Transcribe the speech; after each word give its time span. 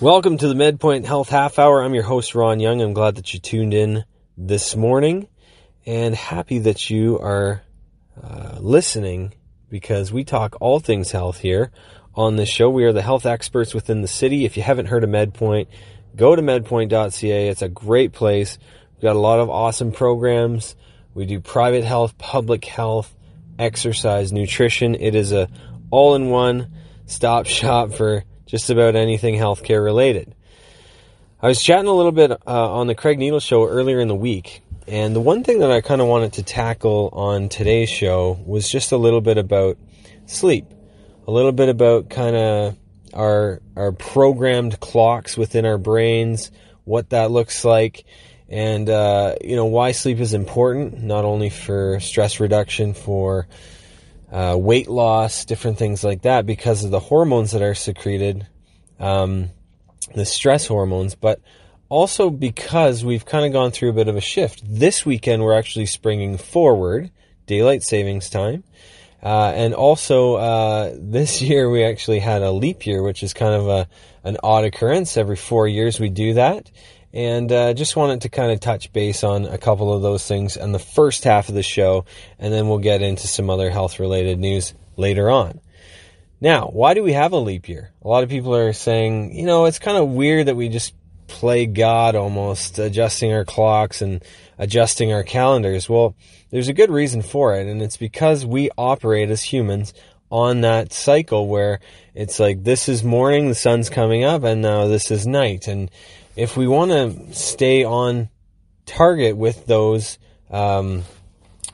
Welcome 0.00 0.38
to 0.38 0.48
the 0.48 0.54
MedPoint 0.54 1.04
Health 1.04 1.28
Half 1.28 1.60
Hour. 1.60 1.80
I'm 1.80 1.94
your 1.94 2.02
host, 2.02 2.34
Ron 2.34 2.58
Young. 2.58 2.82
I'm 2.82 2.94
glad 2.94 3.14
that 3.14 3.32
you 3.32 3.38
tuned 3.38 3.72
in 3.72 4.04
this 4.36 4.74
morning 4.74 5.28
and 5.86 6.16
happy 6.16 6.58
that 6.58 6.90
you 6.90 7.20
are 7.20 7.62
uh, 8.20 8.58
listening 8.58 9.34
because 9.70 10.12
we 10.12 10.24
talk 10.24 10.56
all 10.60 10.80
things 10.80 11.12
health 11.12 11.38
here 11.38 11.70
on 12.12 12.34
this 12.34 12.48
show. 12.48 12.68
We 12.68 12.84
are 12.86 12.92
the 12.92 13.02
health 13.02 13.24
experts 13.24 13.72
within 13.72 14.02
the 14.02 14.08
city. 14.08 14.44
If 14.44 14.56
you 14.56 14.64
haven't 14.64 14.86
heard 14.86 15.04
of 15.04 15.10
MedPoint, 15.10 15.68
go 16.16 16.34
to 16.34 16.42
medpoint.ca. 16.42 17.48
It's 17.48 17.62
a 17.62 17.68
great 17.68 18.12
place. 18.12 18.58
We've 18.94 19.02
got 19.02 19.14
a 19.14 19.20
lot 19.20 19.38
of 19.38 19.48
awesome 19.48 19.92
programs. 19.92 20.74
We 21.14 21.24
do 21.24 21.38
private 21.38 21.84
health, 21.84 22.18
public 22.18 22.64
health, 22.64 23.14
exercise, 23.60 24.32
nutrition. 24.32 24.96
It 24.96 25.14
is 25.14 25.30
a 25.30 25.48
all-in-one 25.92 26.72
stop 27.06 27.46
shop 27.46 27.92
for 27.92 28.24
just 28.46 28.70
about 28.70 28.96
anything 28.96 29.34
healthcare 29.34 29.82
related. 29.82 30.34
I 31.40 31.48
was 31.48 31.62
chatting 31.62 31.88
a 31.88 31.92
little 31.92 32.12
bit 32.12 32.30
uh, 32.30 32.36
on 32.46 32.86
the 32.86 32.94
Craig 32.94 33.18
Needle 33.18 33.40
show 33.40 33.66
earlier 33.66 34.00
in 34.00 34.08
the 34.08 34.14
week, 34.14 34.62
and 34.86 35.14
the 35.14 35.20
one 35.20 35.44
thing 35.44 35.58
that 35.58 35.70
I 35.70 35.80
kind 35.80 36.00
of 36.00 36.06
wanted 36.06 36.34
to 36.34 36.42
tackle 36.42 37.10
on 37.12 37.48
today's 37.48 37.90
show 37.90 38.38
was 38.46 38.68
just 38.68 38.92
a 38.92 38.96
little 38.96 39.20
bit 39.20 39.38
about 39.38 39.76
sleep, 40.26 40.66
a 41.26 41.30
little 41.30 41.52
bit 41.52 41.68
about 41.68 42.08
kind 42.08 42.36
of 42.36 42.76
our 43.12 43.60
our 43.76 43.92
programmed 43.92 44.80
clocks 44.80 45.36
within 45.36 45.66
our 45.66 45.78
brains, 45.78 46.50
what 46.84 47.10
that 47.10 47.30
looks 47.30 47.64
like, 47.64 48.04
and 48.48 48.88
uh, 48.88 49.34
you 49.42 49.56
know 49.56 49.66
why 49.66 49.92
sleep 49.92 50.20
is 50.20 50.34
important, 50.34 51.02
not 51.02 51.24
only 51.24 51.50
for 51.50 52.00
stress 52.00 52.40
reduction, 52.40 52.94
for 52.94 53.46
uh, 54.34 54.56
weight 54.58 54.88
loss, 54.88 55.44
different 55.44 55.78
things 55.78 56.02
like 56.02 56.22
that, 56.22 56.44
because 56.44 56.84
of 56.84 56.90
the 56.90 56.98
hormones 56.98 57.52
that 57.52 57.62
are 57.62 57.74
secreted, 57.74 58.44
um, 58.98 59.50
the 60.16 60.26
stress 60.26 60.66
hormones, 60.66 61.14
but 61.14 61.40
also 61.88 62.30
because 62.30 63.04
we've 63.04 63.24
kind 63.24 63.46
of 63.46 63.52
gone 63.52 63.70
through 63.70 63.90
a 63.90 63.92
bit 63.92 64.08
of 64.08 64.16
a 64.16 64.20
shift. 64.20 64.60
This 64.66 65.06
weekend, 65.06 65.44
we're 65.44 65.56
actually 65.56 65.86
springing 65.86 66.36
forward 66.36 67.12
daylight 67.46 67.84
savings 67.84 68.28
time. 68.28 68.64
Uh, 69.22 69.52
and 69.54 69.72
also, 69.72 70.34
uh, 70.34 70.92
this 70.98 71.40
year 71.48 71.70
we 71.70 71.84
actually 71.84 72.18
had 72.18 72.42
a 72.42 72.50
leap 72.50 72.86
year, 72.86 73.04
which 73.04 73.22
is 73.22 73.32
kind 73.32 73.54
of 73.54 73.68
a, 73.68 73.88
an 74.24 74.36
odd 74.42 74.64
occurrence. 74.64 75.16
Every 75.16 75.36
four 75.36 75.68
years 75.68 76.00
we 76.00 76.10
do 76.10 76.34
that 76.34 76.72
and 77.14 77.52
uh, 77.52 77.72
just 77.74 77.94
wanted 77.94 78.22
to 78.22 78.28
kind 78.28 78.50
of 78.50 78.58
touch 78.58 78.92
base 78.92 79.22
on 79.22 79.46
a 79.46 79.56
couple 79.56 79.92
of 79.94 80.02
those 80.02 80.26
things 80.26 80.56
in 80.56 80.72
the 80.72 80.80
first 80.80 81.22
half 81.22 81.48
of 81.48 81.54
the 81.54 81.62
show, 81.62 82.04
and 82.40 82.52
then 82.52 82.68
we'll 82.68 82.78
get 82.78 83.02
into 83.02 83.28
some 83.28 83.48
other 83.48 83.70
health 83.70 84.00
related 84.00 84.40
news 84.40 84.74
later 84.96 85.30
on. 85.30 85.60
Now, 86.40 86.66
why 86.66 86.92
do 86.92 87.04
we 87.04 87.12
have 87.12 87.32
a 87.32 87.38
leap 87.38 87.68
year? 87.68 87.92
A 88.02 88.08
lot 88.08 88.24
of 88.24 88.28
people 88.28 88.54
are 88.56 88.72
saying, 88.72 89.32
you 89.32 89.46
know, 89.46 89.66
it's 89.66 89.78
kind 89.78 89.96
of 89.96 90.08
weird 90.08 90.46
that 90.46 90.56
we 90.56 90.68
just 90.68 90.92
play 91.28 91.66
God 91.66 92.16
almost, 92.16 92.80
adjusting 92.80 93.32
our 93.32 93.44
clocks 93.44 94.02
and 94.02 94.22
adjusting 94.58 95.12
our 95.12 95.22
calendars. 95.22 95.88
Well, 95.88 96.16
there's 96.50 96.68
a 96.68 96.74
good 96.74 96.90
reason 96.90 97.22
for 97.22 97.54
it, 97.54 97.68
and 97.68 97.80
it's 97.80 97.96
because 97.96 98.44
we 98.44 98.70
operate 98.76 99.30
as 99.30 99.42
humans 99.42 99.94
on 100.30 100.62
that 100.62 100.92
cycle 100.92 101.46
where 101.46 101.78
it's 102.12 102.40
like 102.40 102.64
this 102.64 102.88
is 102.88 103.04
morning, 103.04 103.48
the 103.48 103.54
sun's 103.54 103.88
coming 103.88 104.24
up, 104.24 104.42
and 104.42 104.62
now 104.62 104.88
this 104.88 105.12
is 105.12 105.28
night. 105.28 105.68
And 105.68 105.92
if 106.36 106.56
we 106.56 106.66
want 106.66 106.90
to 106.90 107.34
stay 107.34 107.84
on 107.84 108.28
target 108.86 109.36
with 109.36 109.66
those 109.66 110.18
um, 110.50 111.04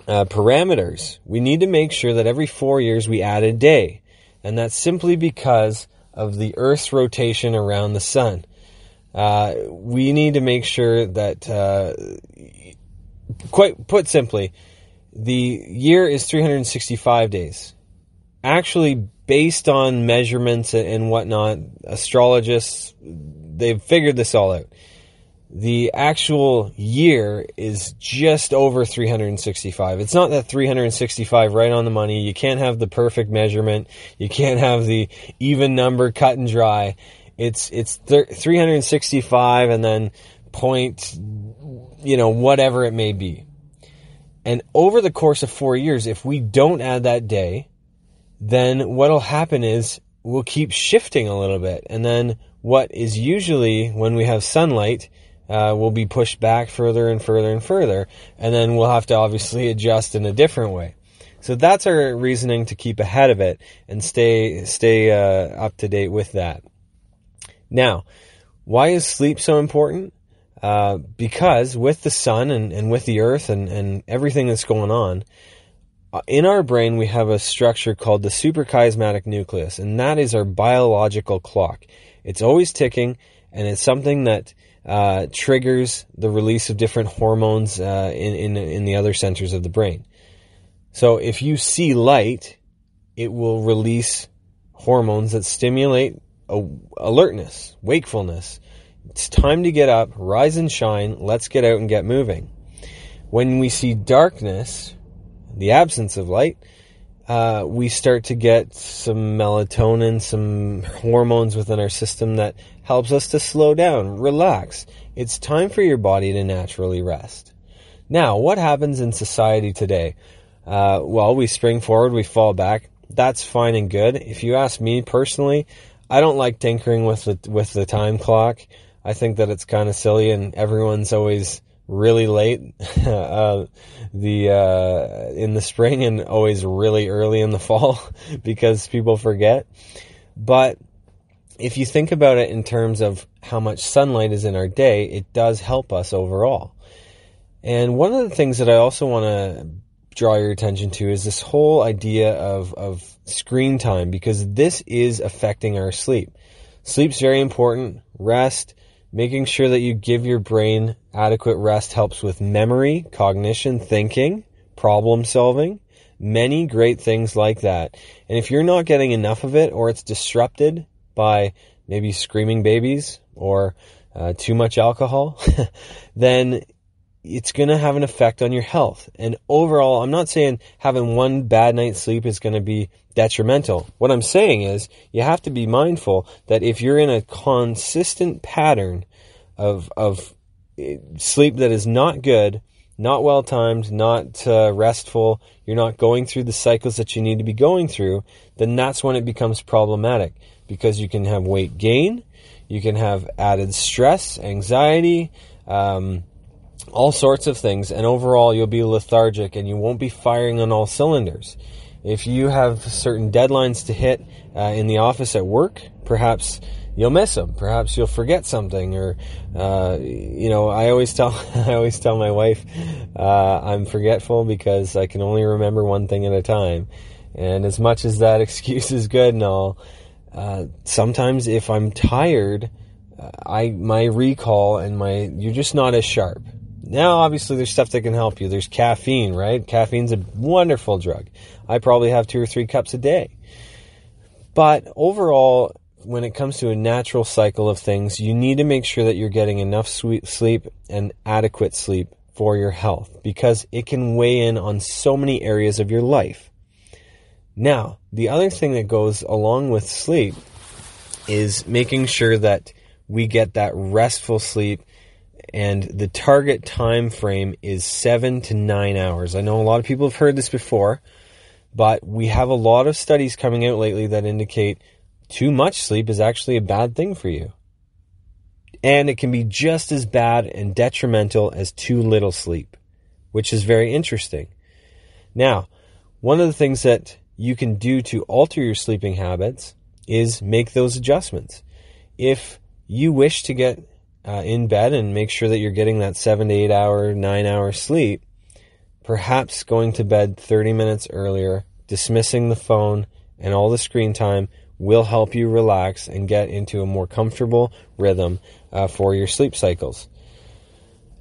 uh, 0.07 0.25
parameters, 0.25 1.19
we 1.25 1.41
need 1.41 1.61
to 1.61 1.67
make 1.67 1.93
sure 1.93 2.15
that 2.15 2.27
every 2.27 2.47
four 2.47 2.81
years 2.81 3.09
we 3.09 3.23
add 3.23 3.43
a 3.43 3.53
day. 3.53 4.03
And 4.43 4.59
that's 4.59 4.75
simply 4.75 5.17
because 5.17 5.87
of 6.15 6.37
the 6.37 6.55
Earth's 6.57 6.93
rotation 6.93 7.55
around 7.55 7.93
the 7.93 8.01
sun. 8.01 8.45
Uh, 9.15 9.55
we 9.69 10.13
need 10.13 10.35
to 10.35 10.41
make 10.41 10.65
sure 10.65 11.07
that, 11.07 11.49
uh, 11.49 11.95
quite 13.51 13.87
put 13.87 14.09
simply, 14.09 14.53
the 15.13 15.33
year 15.33 16.07
is 16.07 16.27
365 16.27 17.31
days. 17.31 17.75
Actually, 18.43 18.95
based 19.27 19.69
on 19.69 20.07
measurements 20.07 20.75
and 20.75 21.11
whatnot, 21.11 21.59
astrologists 21.85 22.95
they've 23.61 23.83
figured 23.83 24.17
this 24.17 24.35
all 24.35 24.53
out. 24.53 24.67
The 25.53 25.93
actual 25.95 26.73
year 26.77 27.45
is 27.57 27.93
just 27.99 28.55
over 28.55 28.85
365. 28.85 29.99
It's 29.99 30.15
not 30.15 30.31
that 30.31 30.49
365 30.49 31.55
right 31.55 31.73
on 31.73 31.85
the 31.85 31.91
money. 31.91 32.25
You 32.25 32.33
can't 32.33 32.61
have 32.61 32.79
the 32.79 32.87
perfect 32.87 33.33
measurement. 33.33 33.89
You 34.17 34.29
can't 34.29 34.61
have 34.61 34.87
the 34.87 35.09
even 35.41 35.75
number 35.75 36.13
cut 36.13 36.39
and 36.39 36.47
dry. 36.49 36.95
It's 37.37 37.69
it's 37.73 37.97
365 37.97 39.71
and 39.71 39.83
then 39.83 40.13
point 40.53 41.19
you 42.03 42.17
know 42.17 42.29
whatever 42.29 42.85
it 42.85 42.95
may 42.95 43.13
be. 43.13 43.47
And 44.45 44.63
over 44.73 45.01
the 45.01 45.11
course 45.11 45.43
of 45.43 45.51
4 45.51 45.75
years 45.75 46.07
if 46.07 46.25
we 46.25 46.39
don't 46.39 46.81
add 46.81 47.05
that 47.05 47.27
day, 47.27 47.69
then 48.41 48.91
what'll 48.91 49.19
happen 49.19 49.65
is 49.65 50.01
we'll 50.23 50.45
keep 50.45 50.71
shifting 50.71 51.27
a 51.27 51.39
little 51.39 51.59
bit 51.59 51.85
and 51.91 52.05
then 52.05 52.37
what 52.63 52.93
is 52.93 53.19
usually 53.19 53.89
when 53.89 54.15
we 54.15 54.25
have 54.25 54.45
sunlight 54.45 55.09
uh, 55.49 55.75
will 55.77 55.91
be 55.91 56.07
pushed 56.07 56.41
back 56.41 56.69
further 56.69 57.09
and 57.09 57.23
further 57.23 57.51
and 57.51 57.63
further, 57.63 58.07
and 58.39 58.55
then 58.55 58.77
we'll 58.77 58.91
have 58.91 59.07
to 59.07 59.15
obviously 59.15 59.69
adjust 59.69 60.15
in 60.15 60.25
a 60.25 60.33
different 60.33 60.73
way. 60.73 60.95
So 61.41 61.55
that's 61.55 61.87
our 61.87 62.15
reasoning 62.15 62.67
to 62.67 62.75
keep 62.75 63.01
ahead 63.01 63.31
of 63.31 63.41
it 63.41 63.61
and 63.89 64.05
stay 64.05 64.65
stay 64.65 65.11
uh, 65.11 65.65
up 65.65 65.77
to 65.79 65.89
date 65.89 66.09
with 66.09 66.33
that. 66.33 66.63
Now, 67.71 68.05
why 68.65 68.89
is 68.89 69.07
sleep 69.07 69.41
so 69.41 69.59
important? 69.59 70.13
Uh, 70.63 70.99
because 70.99 71.77
with 71.77 72.03
the 72.03 72.11
sun 72.11 72.51
and, 72.51 72.73
and 72.73 72.91
with 72.91 73.07
the 73.07 73.21
earth 73.21 73.49
and, 73.49 73.69
and 73.69 74.03
everything 74.07 74.49
that's 74.49 74.65
going 74.65 74.91
on, 74.91 75.25
in 76.27 76.47
our 76.47 76.63
brain 76.63 76.97
we 76.97 77.07
have 77.07 77.29
a 77.29 77.39
structure 77.39 77.95
called 77.95 78.23
the 78.23 78.29
suprachiasmatic 78.29 79.27
nucleus, 79.27 79.79
and 79.79 80.01
that 80.01 80.19
is 80.19 80.35
our 80.35 80.45
biological 80.45 81.41
clock. 81.41 81.85
It's 82.25 82.43
always 82.43 82.73
ticking, 82.73 83.17
and 83.53 83.67
it's 83.67 83.83
something 83.83 84.25
that 84.25 84.55
uh, 84.85 85.27
triggers 85.33 86.07
the 86.17 86.31
release 86.31 86.71
of 86.71 86.77
different 86.77 87.11
hormones 87.11 87.79
uh, 87.81 88.13
in, 88.15 88.35
in, 88.35 88.57
in 88.57 88.85
the 88.85 88.97
other 88.97 89.15
centers 89.15 89.53
of 89.53 89.63
the 89.63 89.69
brain. 89.69 90.07
So 90.93 91.19
if 91.19 91.43
you 91.43 91.57
see 91.57 91.95
light, 91.95 92.59
it 93.17 93.33
will 93.33 93.63
release 93.63 94.29
hormones 94.73 95.33
that 95.33 95.45
stimulate 95.45 96.17
alertness, 96.49 97.77
wakefulness. 97.83 98.61
It's 99.09 99.29
time 99.29 99.63
to 99.65 99.73
get 99.73 99.89
up, 99.89 100.11
rise 100.17 100.57
and 100.57 100.71
shine. 100.71 101.19
Let's 101.19 101.49
get 101.49 101.65
out 101.65 101.79
and 101.79 101.89
get 101.89 102.05
moving. 102.05 102.51
When 103.29 103.59
we 103.59 103.69
see 103.69 103.95
darkness, 103.95 104.95
the 105.61 105.73
absence 105.73 106.17
of 106.17 106.29
light, 106.29 106.59
uh, 107.29 107.65
we 107.65 107.89
start 107.89 108.25
to 108.25 108.35
get 108.35 108.75
some 108.75 109.39
melatonin, 109.39 110.21
some 110.21 110.83
hormones 110.83 111.55
within 111.55 111.79
our 111.79 111.89
system 111.89 112.37
that 112.37 112.57
helps 112.83 113.13
us 113.13 113.29
to 113.29 113.39
slow 113.39 113.73
down, 113.75 114.19
relax. 114.19 114.85
It's 115.15 115.39
time 115.39 115.69
for 115.69 115.83
your 115.83 115.97
body 115.97 116.33
to 116.33 116.43
naturally 116.43 117.03
rest. 117.03 117.53
Now, 118.09 118.39
what 118.39 118.59
happens 118.59 118.99
in 118.99 119.13
society 119.13 119.73
today? 119.73 120.17
Uh, 120.67 121.01
well, 121.05 121.37
we 121.37 121.47
spring 121.47 121.81
forward, 121.81 122.13
we 122.13 122.25
fall 122.25 122.53
back. 122.53 122.91
That's 123.09 123.45
fine 123.45 123.77
and 123.77 123.89
good. 123.89 124.17
If 124.17 124.43
you 124.43 124.57
ask 124.57 124.81
me 124.81 125.03
personally, 125.03 125.69
I 126.09 126.21
don't 126.21 126.37
like 126.37 126.59
tinkering 126.59 127.05
with 127.05 127.25
the 127.25 127.39
with 127.49 127.73
the 127.73 127.87
time 127.87 128.19
clock. 128.19 128.61
I 129.05 129.13
think 129.13 129.37
that 129.37 129.51
it's 129.51 129.65
kind 129.65 129.89
of 129.89 129.95
silly, 129.95 130.31
and 130.31 130.55
everyone's 130.55 131.13
always 131.13 131.63
really 131.91 132.27
late 132.27 132.75
uh, 133.07 133.67
the 134.15 134.51
uh, 134.51 135.33
in 135.35 135.55
the 135.55 135.61
spring 135.61 136.05
and 136.05 136.23
always 136.23 136.65
really 136.65 137.09
early 137.09 137.41
in 137.41 137.51
the 137.51 137.59
fall 137.69 138.01
because 138.43 138.87
people 138.87 139.17
forget. 139.17 139.67
But 140.37 140.79
if 141.59 141.77
you 141.77 141.85
think 141.85 142.13
about 142.13 142.39
it 142.39 142.51
in 142.51 142.65
terms 142.65 143.03
of 143.03 143.27
how 143.43 143.61
much 143.61 143.81
sunlight 143.81 144.33
is 144.33 144.45
in 144.45 144.57
our 144.57 144.69
day, 144.69 145.05
it 145.05 145.33
does 145.33 145.61
help 145.61 145.93
us 145.93 146.13
overall. 146.13 146.75
And 147.63 147.97
one 147.97 148.15
of 148.15 148.31
the 148.31 148.35
things 148.35 148.59
that 148.59 148.71
I 148.71 148.77
also 148.77 149.07
want 149.07 149.25
to 149.25 149.69
draw 150.15 150.37
your 150.37 150.51
attention 150.51 150.91
to 150.93 151.11
is 151.11 151.25
this 151.25 151.43
whole 151.43 151.83
idea 151.83 152.33
of, 152.33 152.73
of 152.73 153.05
screen 153.27 153.79
time 153.79 154.11
because 154.11 154.51
this 154.55 154.83
is 154.87 155.21
affecting 155.21 155.79
our 155.79 155.93
sleep. 155.93 156.31
Sleep's 156.85 157.21
very 157.21 157.41
important. 157.41 158.01
Rest, 158.19 158.75
Making 159.13 159.45
sure 159.45 159.69
that 159.69 159.81
you 159.81 159.95
give 159.95 160.25
your 160.25 160.39
brain 160.39 160.95
adequate 161.15 161.57
rest 161.57 161.93
helps 161.93 162.23
with 162.23 162.41
memory, 162.41 163.05
cognition, 163.13 163.81
thinking, 163.81 164.45
problem 164.77 165.25
solving, 165.25 165.81
many 166.19 166.67
great 166.67 167.01
things 167.01 167.35
like 167.35 167.63
that. 167.63 167.97
And 168.29 168.39
if 168.39 168.51
you're 168.51 168.63
not 168.63 168.85
getting 168.85 169.13
enough 169.13 169.45
of 169.45 169.55
it 169.57 169.73
or 169.73 169.91
it's 169.91 170.03
disrupted 170.03 170.87
by 171.15 171.53
maybe 171.89 172.13
screaming 172.13 172.63
babies 172.63 173.21
or 173.35 173.75
uh, 174.15 174.35
too 174.37 174.55
much 174.55 174.79
alcohol, 174.79 175.41
then 176.17 176.63
it's 177.23 177.53
going 177.53 177.69
to 177.69 177.77
have 177.77 177.97
an 177.97 178.03
effect 178.03 178.43
on 178.43 178.53
your 178.53 178.63
health. 178.63 179.09
And 179.17 179.37
overall, 179.49 180.03
I'm 180.03 180.11
not 180.11 180.29
saying 180.29 180.61
having 180.79 181.17
one 181.17 181.45
bad 181.45 181.75
night's 181.75 182.01
sleep 182.01 182.25
is 182.25 182.41
going 182.41 182.55
to 182.55 182.61
be 182.61 182.89
detrimental. 183.15 183.89
What 183.99 184.11
I'm 184.11 184.23
saying 184.23 184.63
is 184.63 184.89
you 185.13 185.23
have 185.23 185.43
to 185.43 185.51
be 185.51 185.67
mindful 185.67 186.27
that 186.47 186.63
if 186.63 186.81
you're 186.81 186.99
in 186.99 187.11
a 187.11 187.23
consistent 187.23 188.43
pattern 188.43 189.05
of, 189.59 189.93
of 189.97 190.35
sleep 191.19 191.57
that 191.57 191.71
is 191.71 191.87
not 191.87 192.23
good, 192.23 192.63
not 192.99 193.25
well 193.25 193.43
timed, 193.43 193.91
not 193.91 194.47
uh, 194.47 194.73
restful, 194.73 195.41
you're 195.65 195.77
not 195.77 195.97
going 195.97 196.27
through 196.27 196.45
the 196.45 196.53
cycles 196.53 196.97
that 196.97 197.17
you 197.17 197.23
need 197.23 197.39
to 197.39 197.45
be 197.45 197.53
going 197.53 197.89
through, 197.89 198.25
then 198.59 198.77
that's 198.77 199.03
when 199.03 199.17
it 199.17 199.25
becomes 199.25 199.63
problematic 199.63 200.35
because 200.67 201.01
you 201.01 201.09
can 201.09 201.25
have 201.25 201.43
weight 201.43 201.79
gain, 201.79 202.23
you 202.69 202.81
can 202.81 202.97
have 202.97 203.29
added 203.39 203.75
stress, 203.75 204.39
anxiety, 204.39 205.33
um, 205.67 206.25
all 206.93 207.13
sorts 207.13 207.47
of 207.47 207.57
things, 207.57 207.91
and 207.91 208.07
overall 208.07 208.55
you'll 208.55 208.67
be 208.67 208.85
lethargic 208.85 209.57
and 209.57 209.69
you 209.69 209.77
won't 209.77 209.99
be 209.99 210.09
firing 210.09 210.61
on 210.61 210.73
all 210.73 210.87
cylinders. 210.87 211.57
If 212.05 212.27
you 212.27 212.49
have 212.49 212.83
certain 212.83 213.31
deadlines 213.31 213.87
to 213.87 213.93
hit 213.93 214.25
uh, 214.55 214.61
in 214.61 214.87
the 214.87 214.99
office 214.99 215.37
at 215.37 215.45
work, 215.45 215.83
perhaps 216.05 216.61
you'll 216.97 217.11
miss 217.11 217.35
them. 217.35 217.55
Perhaps 217.55 217.97
you'll 217.97 218.07
forget 218.07 218.47
something, 218.47 218.97
or 218.97 219.17
uh, 219.55 219.99
you 220.01 220.49
know, 220.49 220.69
I 220.69 220.91
always 220.91 221.13
tell 221.13 221.31
I 221.55 221.75
always 221.75 221.99
tell 221.99 222.19
my 222.19 222.31
wife 222.31 222.65
uh, 223.17 223.61
I'm 223.61 223.87
forgetful 223.87 224.45
because 224.45 224.97
I 224.97 225.07
can 225.07 225.23
only 225.23 225.45
remember 225.45 225.85
one 225.85 226.09
thing 226.09 226.27
at 226.27 226.33
a 226.33 226.43
time. 226.43 226.89
And 227.35 227.65
as 227.65 227.79
much 227.79 228.05
as 228.05 228.19
that 228.19 228.41
excuse 228.47 228.91
is 228.91 229.09
good 229.09 229.35
and 229.35 229.43
all, 229.43 229.79
uh, 230.33 230.65
sometimes 230.85 231.49
if 231.49 231.71
I'm 231.71 231.91
tired, 231.91 232.71
uh, 233.19 233.31
I 233.47 233.71
my 233.71 234.05
recall 234.05 234.79
and 234.79 234.99
my 234.99 235.31
you're 235.37 235.55
just 235.55 235.75
not 235.75 235.95
as 235.95 236.05
sharp. 236.05 236.43
Now, 236.83 237.19
obviously, 237.19 237.57
there's 237.57 237.71
stuff 237.71 237.91
that 237.91 238.01
can 238.01 238.15
help 238.15 238.41
you. 238.41 238.49
There's 238.49 238.67
caffeine, 238.67 239.33
right? 239.35 239.65
Caffeine's 239.65 240.11
a 240.11 240.17
wonderful 240.35 240.99
drug. 240.99 241.29
I 241.69 241.79
probably 241.79 242.11
have 242.11 242.27
two 242.27 242.41
or 242.41 242.47
three 242.47 242.67
cups 242.67 242.95
a 242.95 242.99
day. 242.99 243.37
But 244.55 244.89
overall, 244.97 245.80
when 246.05 246.25
it 246.25 246.35
comes 246.35 246.59
to 246.59 246.71
a 246.71 246.77
natural 246.77 247.25
cycle 247.25 247.69
of 247.69 247.79
things, 247.79 248.21
you 248.21 248.35
need 248.35 248.59
to 248.59 248.65
make 248.65 248.85
sure 248.85 249.05
that 249.05 249.17
you're 249.17 249.29
getting 249.29 249.59
enough 249.59 249.89
sleep 249.89 250.67
and 250.89 251.13
adequate 251.25 251.75
sleep 251.75 252.09
for 252.35 252.57
your 252.57 252.71
health 252.71 253.23
because 253.23 253.67
it 253.71 253.87
can 253.87 254.17
weigh 254.17 254.41
in 254.41 254.57
on 254.57 254.81
so 254.81 255.17
many 255.17 255.43
areas 255.43 255.79
of 255.79 255.91
your 255.91 256.03
life. 256.03 256.51
Now, 257.55 257.99
the 258.13 258.31
other 258.31 258.51
thing 258.51 258.73
that 258.73 258.89
goes 258.89 259.23
along 259.23 259.71
with 259.71 259.87
sleep 259.87 260.35
is 261.29 261.67
making 261.67 262.07
sure 262.07 262.39
that 262.39 262.73
we 263.09 263.27
get 263.27 263.55
that 263.55 263.73
restful 263.75 264.39
sleep 264.39 264.83
and 265.53 265.83
the 265.83 266.09
target 266.09 266.65
time 266.65 267.11
frame 267.11 267.55
is 267.61 267.85
seven 267.85 268.41
to 268.43 268.55
nine 268.55 268.97
hours. 268.97 269.35
I 269.35 269.41
know 269.41 269.61
a 269.61 269.65
lot 269.65 269.81
of 269.81 269.87
people 269.87 270.09
have 270.09 270.17
heard 270.17 270.37
this 270.37 270.49
before, 270.49 271.01
but 271.75 272.07
we 272.07 272.29
have 272.29 272.49
a 272.49 272.55
lot 272.55 272.87
of 272.87 272.97
studies 272.97 273.37
coming 273.37 273.67
out 273.67 273.79
lately 273.79 274.07
that 274.09 274.25
indicate 274.25 274.79
too 275.31 275.51
much 275.51 275.83
sleep 275.83 276.11
is 276.11 276.21
actually 276.21 276.57
a 276.57 276.63
bad 276.63 276.95
thing 276.95 277.15
for 277.15 277.29
you. 277.29 277.53
And 278.83 279.09
it 279.09 279.17
can 279.19 279.31
be 279.31 279.45
just 279.45 279.93
as 279.93 280.07
bad 280.07 280.47
and 280.47 280.75
detrimental 280.75 281.53
as 281.55 281.73
too 281.73 282.03
little 282.03 282.33
sleep, 282.33 282.77
which 283.33 283.53
is 283.53 283.63
very 283.63 283.95
interesting. 283.95 284.49
Now, 285.35 285.69
one 286.21 286.41
of 286.41 286.47
the 286.47 286.53
things 286.53 286.83
that 286.83 287.17
you 287.37 287.57
can 287.57 287.77
do 287.77 288.03
to 288.03 288.23
alter 288.23 288.63
your 288.63 288.75
sleeping 288.75 289.15
habits 289.15 289.75
is 290.07 290.43
make 290.43 290.73
those 290.73 290.97
adjustments. 290.97 291.63
If 292.19 292.59
you 292.87 293.13
wish 293.13 293.45
to 293.45 293.55
get 293.55 293.89
uh, 294.27 294.43
in 294.45 294.67
bed 294.67 294.93
and 294.93 295.15
make 295.15 295.31
sure 295.31 295.49
that 295.49 295.59
you're 295.59 295.71
getting 295.71 296.01
that 296.01 296.17
seven 296.17 296.49
to 296.49 296.55
eight 296.55 296.71
hour, 296.71 297.15
nine 297.15 297.47
hour 297.47 297.73
sleep, 297.73 298.23
perhaps 299.05 299.63
going 299.63 299.93
to 299.95 300.05
bed 300.05 300.37
30 300.37 300.73
minutes 300.73 301.07
earlier, 301.11 301.65
dismissing 301.87 302.49
the 302.49 302.57
phone 302.57 303.07
and 303.39 303.55
all 303.55 303.71
the 303.71 303.79
screen 303.79 304.13
time 304.13 304.49
will 304.81 305.05
help 305.05 305.35
you 305.35 305.49
relax 305.49 306.09
and 306.09 306.27
get 306.27 306.49
into 306.49 306.81
a 306.81 306.87
more 306.87 307.07
comfortable 307.07 307.71
rhythm 307.99 308.41
uh, 308.73 308.89
for 308.89 309.15
your 309.15 309.27
sleep 309.27 309.55
cycles. 309.55 310.09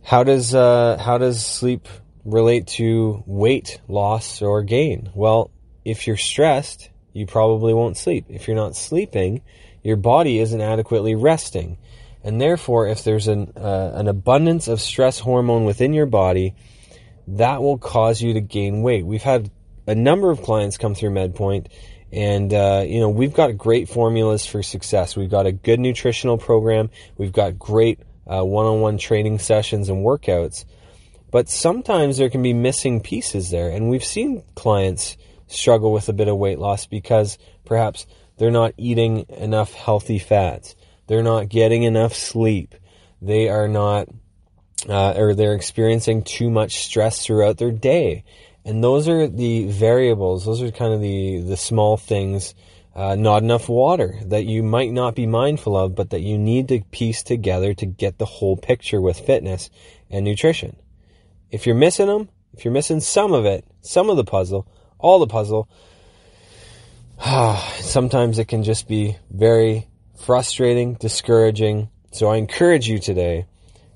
How 0.02 0.24
does 0.24 0.56
uh, 0.56 0.98
how 0.98 1.18
does 1.18 1.46
sleep 1.46 1.88
relate 2.24 2.68
to 2.68 3.22
weight 3.28 3.82
loss 3.88 4.42
or 4.42 4.64
gain? 4.64 5.12
Well, 5.14 5.52
if 5.84 6.08
you're 6.08 6.18
stressed, 6.18 6.90
you 7.12 7.26
probably 7.26 7.74
won't 7.74 7.98
sleep. 7.98 8.26
If 8.30 8.48
you're 8.48 8.56
not 8.56 8.78
sleeping, 8.78 9.42
your 9.84 9.98
body 9.98 10.40
isn't 10.40 10.62
adequately 10.62 11.16
resting. 11.16 11.78
And 12.24 12.40
therefore, 12.40 12.88
if 12.88 13.04
there's 13.04 13.28
an, 13.28 13.54
uh, 13.56 13.92
an 13.94 14.08
abundance 14.08 14.68
of 14.68 14.82
stress 14.82 15.20
hormone 15.20 15.66
within 15.66 15.94
your 15.94 16.06
body, 16.06 16.56
that 17.28 17.62
will 17.62 17.78
cause 17.78 18.22
you 18.22 18.34
to 18.34 18.42
gain 18.42 18.82
weight. 18.82 19.06
We've 19.06 19.22
had 19.22 19.52
a 19.88 19.96
number 19.96 20.30
of 20.30 20.44
clients 20.44 20.78
come 20.78 20.96
through 20.96 21.12
MedPoint, 21.12 21.68
and 22.12 22.54
uh, 22.54 22.84
you 22.86 23.00
know 23.00 23.10
we've 23.10 23.34
got 23.34 23.58
great 23.58 23.90
formulas 23.90 24.46
for 24.46 24.64
success. 24.64 25.16
We've 25.16 25.30
got 25.30 25.46
a 25.46 25.52
good 25.52 25.80
nutritional 25.80 26.38
program. 26.38 26.90
We've 27.18 27.32
got 27.32 27.60
great 27.60 28.00
uh, 28.28 28.44
one-on-one 28.44 28.98
training 28.98 29.40
sessions 29.40 29.90
and 29.90 30.06
workouts. 30.06 30.66
But 31.32 31.50
sometimes 31.50 32.18
there 32.18 32.30
can 32.30 32.42
be 32.42 32.54
missing 32.54 33.02
pieces 33.02 33.52
there, 33.52 33.70
and 33.70 33.90
we've 33.90 34.04
seen 34.04 34.44
clients 34.56 35.18
struggle 35.48 35.92
with 35.92 36.10
a 36.10 36.14
bit 36.14 36.28
of 36.28 36.38
weight 36.38 36.60
loss 36.60 36.86
because 36.86 37.38
perhaps 37.66 38.06
they're 38.38 38.52
not 38.52 38.74
eating 38.78 39.26
enough 39.30 39.74
healthy 39.74 40.20
fats. 40.20 40.76
They're 41.08 41.24
not 41.24 41.50
getting 41.50 41.84
enough 41.84 42.14
sleep. 42.14 42.76
They 43.22 43.50
are 43.50 43.68
not, 43.68 44.08
uh, 44.88 45.14
or 45.18 45.36
they're 45.36 45.56
experiencing 45.56 46.24
too 46.24 46.50
much 46.50 46.84
stress 46.86 47.26
throughout 47.26 47.58
their 47.58 47.72
day. 47.72 48.24
And 48.70 48.84
those 48.84 49.08
are 49.08 49.28
the 49.28 49.66
variables. 49.66 50.46
Those 50.46 50.62
are 50.62 50.70
kind 50.70 50.94
of 50.94 51.02
the, 51.02 51.40
the 51.40 51.58
small 51.58 51.98
things. 51.98 52.54
Uh, 52.96 53.16
not 53.16 53.42
enough 53.42 53.68
water 53.68 54.20
that 54.26 54.46
you 54.46 54.62
might 54.62 54.92
not 54.92 55.16
be 55.16 55.26
mindful 55.26 55.76
of, 55.76 55.96
but 55.96 56.12
that 56.12 56.22
you 56.22 56.38
need 56.38 56.68
to 56.68 56.82
piece 56.92 57.24
together 57.24 57.74
to 57.74 57.88
get 57.88 58.20
the 58.20 58.26
whole 58.26 58.56
picture 58.56 59.02
with 59.02 59.20
fitness 59.20 59.72
and 60.12 60.24
nutrition. 60.24 60.76
If 61.50 61.66
you're 61.66 61.76
missing 61.76 62.06
them, 62.06 62.30
if 62.54 62.64
you're 62.64 62.72
missing 62.72 63.00
some 63.00 63.34
of 63.34 63.44
it, 63.44 63.66
some 63.82 64.08
of 64.08 64.18
the 64.18 64.24
puzzle, 64.24 64.68
all 65.00 65.18
the 65.18 65.26
puzzle, 65.26 65.68
sometimes 67.80 68.38
it 68.38 68.50
can 68.50 68.62
just 68.62 68.88
be 68.88 69.18
very 69.32 69.88
frustrating, 70.16 70.94
discouraging. 70.94 71.90
So 72.12 72.28
I 72.28 72.38
encourage 72.38 72.88
you 72.88 73.00
today, 73.00 73.48